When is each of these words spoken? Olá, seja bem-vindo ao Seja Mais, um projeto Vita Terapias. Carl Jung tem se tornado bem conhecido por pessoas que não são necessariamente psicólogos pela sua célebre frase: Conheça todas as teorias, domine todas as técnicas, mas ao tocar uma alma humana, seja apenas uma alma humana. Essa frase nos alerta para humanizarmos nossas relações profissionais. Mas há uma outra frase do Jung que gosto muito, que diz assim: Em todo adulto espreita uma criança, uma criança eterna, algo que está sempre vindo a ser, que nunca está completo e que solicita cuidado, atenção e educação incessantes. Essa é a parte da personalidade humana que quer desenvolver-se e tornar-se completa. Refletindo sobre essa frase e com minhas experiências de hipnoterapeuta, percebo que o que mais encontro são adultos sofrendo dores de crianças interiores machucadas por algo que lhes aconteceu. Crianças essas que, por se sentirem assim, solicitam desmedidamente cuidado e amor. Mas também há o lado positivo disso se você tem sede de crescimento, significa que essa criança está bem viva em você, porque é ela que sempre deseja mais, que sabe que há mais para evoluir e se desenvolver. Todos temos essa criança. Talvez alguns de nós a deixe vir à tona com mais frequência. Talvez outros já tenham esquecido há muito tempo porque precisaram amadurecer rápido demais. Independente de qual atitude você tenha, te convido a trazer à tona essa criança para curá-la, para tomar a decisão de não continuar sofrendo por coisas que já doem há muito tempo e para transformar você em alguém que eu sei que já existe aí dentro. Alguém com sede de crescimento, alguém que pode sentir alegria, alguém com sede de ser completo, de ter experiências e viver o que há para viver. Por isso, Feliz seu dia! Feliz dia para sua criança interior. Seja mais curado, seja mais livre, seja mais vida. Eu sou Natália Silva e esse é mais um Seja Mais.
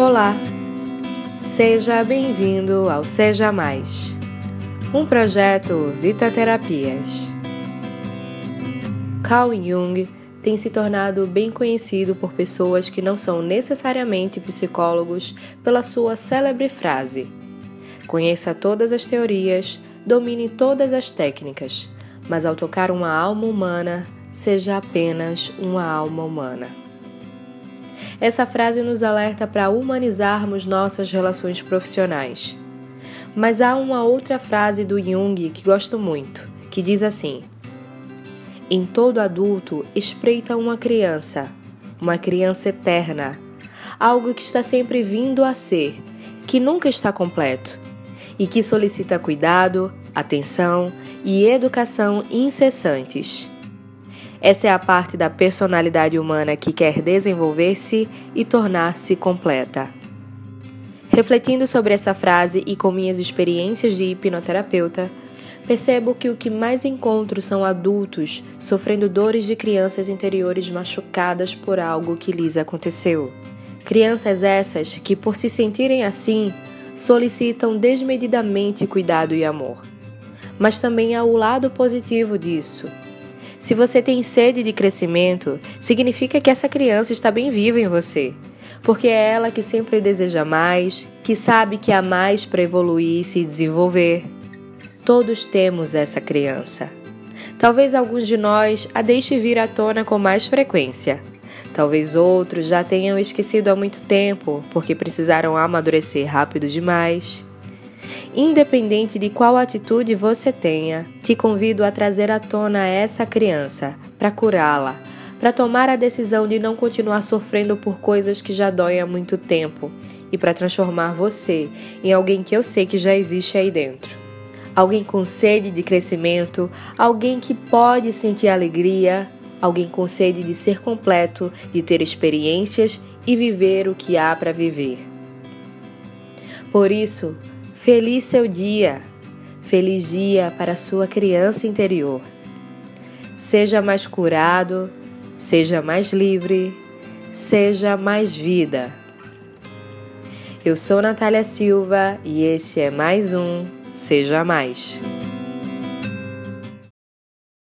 Olá, 0.00 0.34
seja 1.36 2.02
bem-vindo 2.02 2.88
ao 2.88 3.04
Seja 3.04 3.52
Mais, 3.52 4.16
um 4.94 5.04
projeto 5.04 5.92
Vita 6.00 6.30
Terapias. 6.30 7.28
Carl 9.22 9.52
Jung 9.52 10.08
tem 10.42 10.56
se 10.56 10.70
tornado 10.70 11.26
bem 11.26 11.50
conhecido 11.50 12.14
por 12.14 12.32
pessoas 12.32 12.88
que 12.88 13.02
não 13.02 13.14
são 13.14 13.42
necessariamente 13.42 14.40
psicólogos 14.40 15.34
pela 15.62 15.82
sua 15.82 16.16
célebre 16.16 16.70
frase: 16.70 17.30
Conheça 18.06 18.54
todas 18.54 18.92
as 18.92 19.04
teorias, 19.04 19.78
domine 20.06 20.48
todas 20.48 20.94
as 20.94 21.10
técnicas, 21.10 21.90
mas 22.26 22.46
ao 22.46 22.56
tocar 22.56 22.90
uma 22.90 23.12
alma 23.12 23.44
humana, 23.44 24.06
seja 24.30 24.78
apenas 24.78 25.52
uma 25.58 25.84
alma 25.84 26.24
humana. 26.24 26.79
Essa 28.20 28.44
frase 28.44 28.82
nos 28.82 29.02
alerta 29.02 29.46
para 29.46 29.70
humanizarmos 29.70 30.66
nossas 30.66 31.10
relações 31.10 31.62
profissionais. 31.62 32.56
Mas 33.34 33.60
há 33.60 33.74
uma 33.76 34.02
outra 34.02 34.38
frase 34.38 34.84
do 34.84 35.00
Jung 35.00 35.48
que 35.50 35.64
gosto 35.64 35.98
muito, 35.98 36.50
que 36.70 36.82
diz 36.82 37.02
assim: 37.02 37.42
Em 38.68 38.84
todo 38.84 39.18
adulto 39.18 39.86
espreita 39.94 40.56
uma 40.56 40.76
criança, 40.76 41.50
uma 42.00 42.18
criança 42.18 42.68
eterna, 42.68 43.38
algo 43.98 44.34
que 44.34 44.42
está 44.42 44.62
sempre 44.62 45.02
vindo 45.02 45.42
a 45.42 45.54
ser, 45.54 45.98
que 46.46 46.60
nunca 46.60 46.88
está 46.88 47.12
completo 47.12 47.78
e 48.38 48.46
que 48.46 48.62
solicita 48.62 49.18
cuidado, 49.18 49.92
atenção 50.14 50.92
e 51.24 51.46
educação 51.46 52.24
incessantes. 52.30 53.48
Essa 54.42 54.68
é 54.68 54.70
a 54.70 54.78
parte 54.78 55.18
da 55.18 55.28
personalidade 55.28 56.18
humana 56.18 56.56
que 56.56 56.72
quer 56.72 57.02
desenvolver-se 57.02 58.08
e 58.34 58.42
tornar-se 58.42 59.14
completa. 59.14 59.90
Refletindo 61.10 61.66
sobre 61.66 61.92
essa 61.92 62.14
frase 62.14 62.62
e 62.66 62.74
com 62.74 62.90
minhas 62.90 63.18
experiências 63.18 63.98
de 63.98 64.04
hipnoterapeuta, 64.04 65.10
percebo 65.66 66.14
que 66.14 66.30
o 66.30 66.36
que 66.36 66.48
mais 66.48 66.86
encontro 66.86 67.42
são 67.42 67.62
adultos 67.62 68.42
sofrendo 68.58 69.10
dores 69.10 69.44
de 69.44 69.54
crianças 69.54 70.08
interiores 70.08 70.70
machucadas 70.70 71.54
por 71.54 71.78
algo 71.78 72.16
que 72.16 72.32
lhes 72.32 72.56
aconteceu. 72.56 73.30
Crianças 73.84 74.42
essas 74.42 74.96
que, 74.96 75.14
por 75.14 75.36
se 75.36 75.50
sentirem 75.50 76.02
assim, 76.02 76.50
solicitam 76.96 77.76
desmedidamente 77.76 78.86
cuidado 78.86 79.34
e 79.34 79.44
amor. 79.44 79.82
Mas 80.58 80.80
também 80.80 81.14
há 81.14 81.24
o 81.24 81.36
lado 81.36 81.70
positivo 81.70 82.38
disso 82.38 82.86
se 83.60 83.74
você 83.74 84.00
tem 84.00 84.22
sede 84.22 84.62
de 84.62 84.72
crescimento, 84.72 85.60
significa 85.78 86.40
que 86.40 86.48
essa 86.48 86.66
criança 86.66 87.12
está 87.12 87.30
bem 87.30 87.50
viva 87.50 87.78
em 87.78 87.86
você, 87.86 88.32
porque 88.82 89.06
é 89.06 89.32
ela 89.32 89.50
que 89.50 89.62
sempre 89.62 90.00
deseja 90.00 90.46
mais, 90.46 91.06
que 91.22 91.36
sabe 91.36 91.76
que 91.76 91.92
há 91.92 92.00
mais 92.00 92.46
para 92.46 92.62
evoluir 92.62 93.20
e 93.20 93.24
se 93.24 93.44
desenvolver. 93.44 94.24
Todos 95.04 95.44
temos 95.44 95.94
essa 95.94 96.22
criança. 96.22 96.90
Talvez 97.58 97.94
alguns 97.94 98.26
de 98.26 98.38
nós 98.38 98.88
a 98.94 99.02
deixe 99.02 99.38
vir 99.38 99.58
à 99.58 99.68
tona 99.68 100.06
com 100.06 100.18
mais 100.18 100.46
frequência. 100.46 101.20
Talvez 101.74 102.16
outros 102.16 102.66
já 102.66 102.82
tenham 102.82 103.18
esquecido 103.18 103.68
há 103.68 103.76
muito 103.76 104.00
tempo 104.00 104.64
porque 104.70 104.94
precisaram 104.94 105.54
amadurecer 105.54 106.26
rápido 106.26 106.66
demais. 106.66 107.44
Independente 108.42 109.18
de 109.18 109.28
qual 109.28 109.58
atitude 109.58 110.14
você 110.14 110.50
tenha, 110.50 111.06
te 111.22 111.36
convido 111.36 111.84
a 111.84 111.92
trazer 111.92 112.30
à 112.30 112.40
tona 112.40 112.86
essa 112.86 113.26
criança 113.26 113.94
para 114.18 114.30
curá-la, 114.30 114.98
para 115.38 115.52
tomar 115.52 115.90
a 115.90 115.96
decisão 115.96 116.48
de 116.48 116.58
não 116.58 116.74
continuar 116.74 117.20
sofrendo 117.20 117.76
por 117.76 118.00
coisas 118.00 118.40
que 118.40 118.50
já 118.54 118.70
doem 118.70 118.98
há 118.98 119.04
muito 119.04 119.36
tempo 119.36 119.92
e 120.32 120.38
para 120.38 120.54
transformar 120.54 121.12
você 121.12 121.68
em 122.02 122.14
alguém 122.14 122.42
que 122.42 122.56
eu 122.56 122.62
sei 122.62 122.86
que 122.86 122.96
já 122.96 123.14
existe 123.14 123.58
aí 123.58 123.70
dentro. 123.70 124.16
Alguém 124.74 125.04
com 125.04 125.22
sede 125.22 125.70
de 125.70 125.82
crescimento, 125.82 126.70
alguém 126.96 127.40
que 127.40 127.52
pode 127.52 128.10
sentir 128.10 128.48
alegria, 128.48 129.28
alguém 129.60 129.86
com 129.86 130.08
sede 130.08 130.42
de 130.42 130.54
ser 130.54 130.80
completo, 130.80 131.52
de 131.70 131.82
ter 131.82 132.00
experiências 132.00 133.02
e 133.26 133.36
viver 133.36 133.86
o 133.86 133.94
que 133.94 134.16
há 134.16 134.34
para 134.34 134.50
viver. 134.50 134.98
Por 136.72 136.90
isso, 136.90 137.36
Feliz 137.82 138.24
seu 138.24 138.46
dia! 138.46 139.00
Feliz 139.62 140.10
dia 140.10 140.52
para 140.58 140.76
sua 140.76 141.06
criança 141.06 141.66
interior. 141.66 142.20
Seja 143.34 143.80
mais 143.80 144.06
curado, 144.06 144.90
seja 145.34 145.80
mais 145.80 146.12
livre, 146.12 146.76
seja 147.32 147.96
mais 147.96 148.36
vida. 148.36 148.92
Eu 150.62 150.76
sou 150.76 151.00
Natália 151.00 151.42
Silva 151.42 152.18
e 152.22 152.42
esse 152.42 152.80
é 152.80 152.90
mais 152.90 153.32
um 153.32 153.64
Seja 153.94 154.44
Mais. 154.44 155.00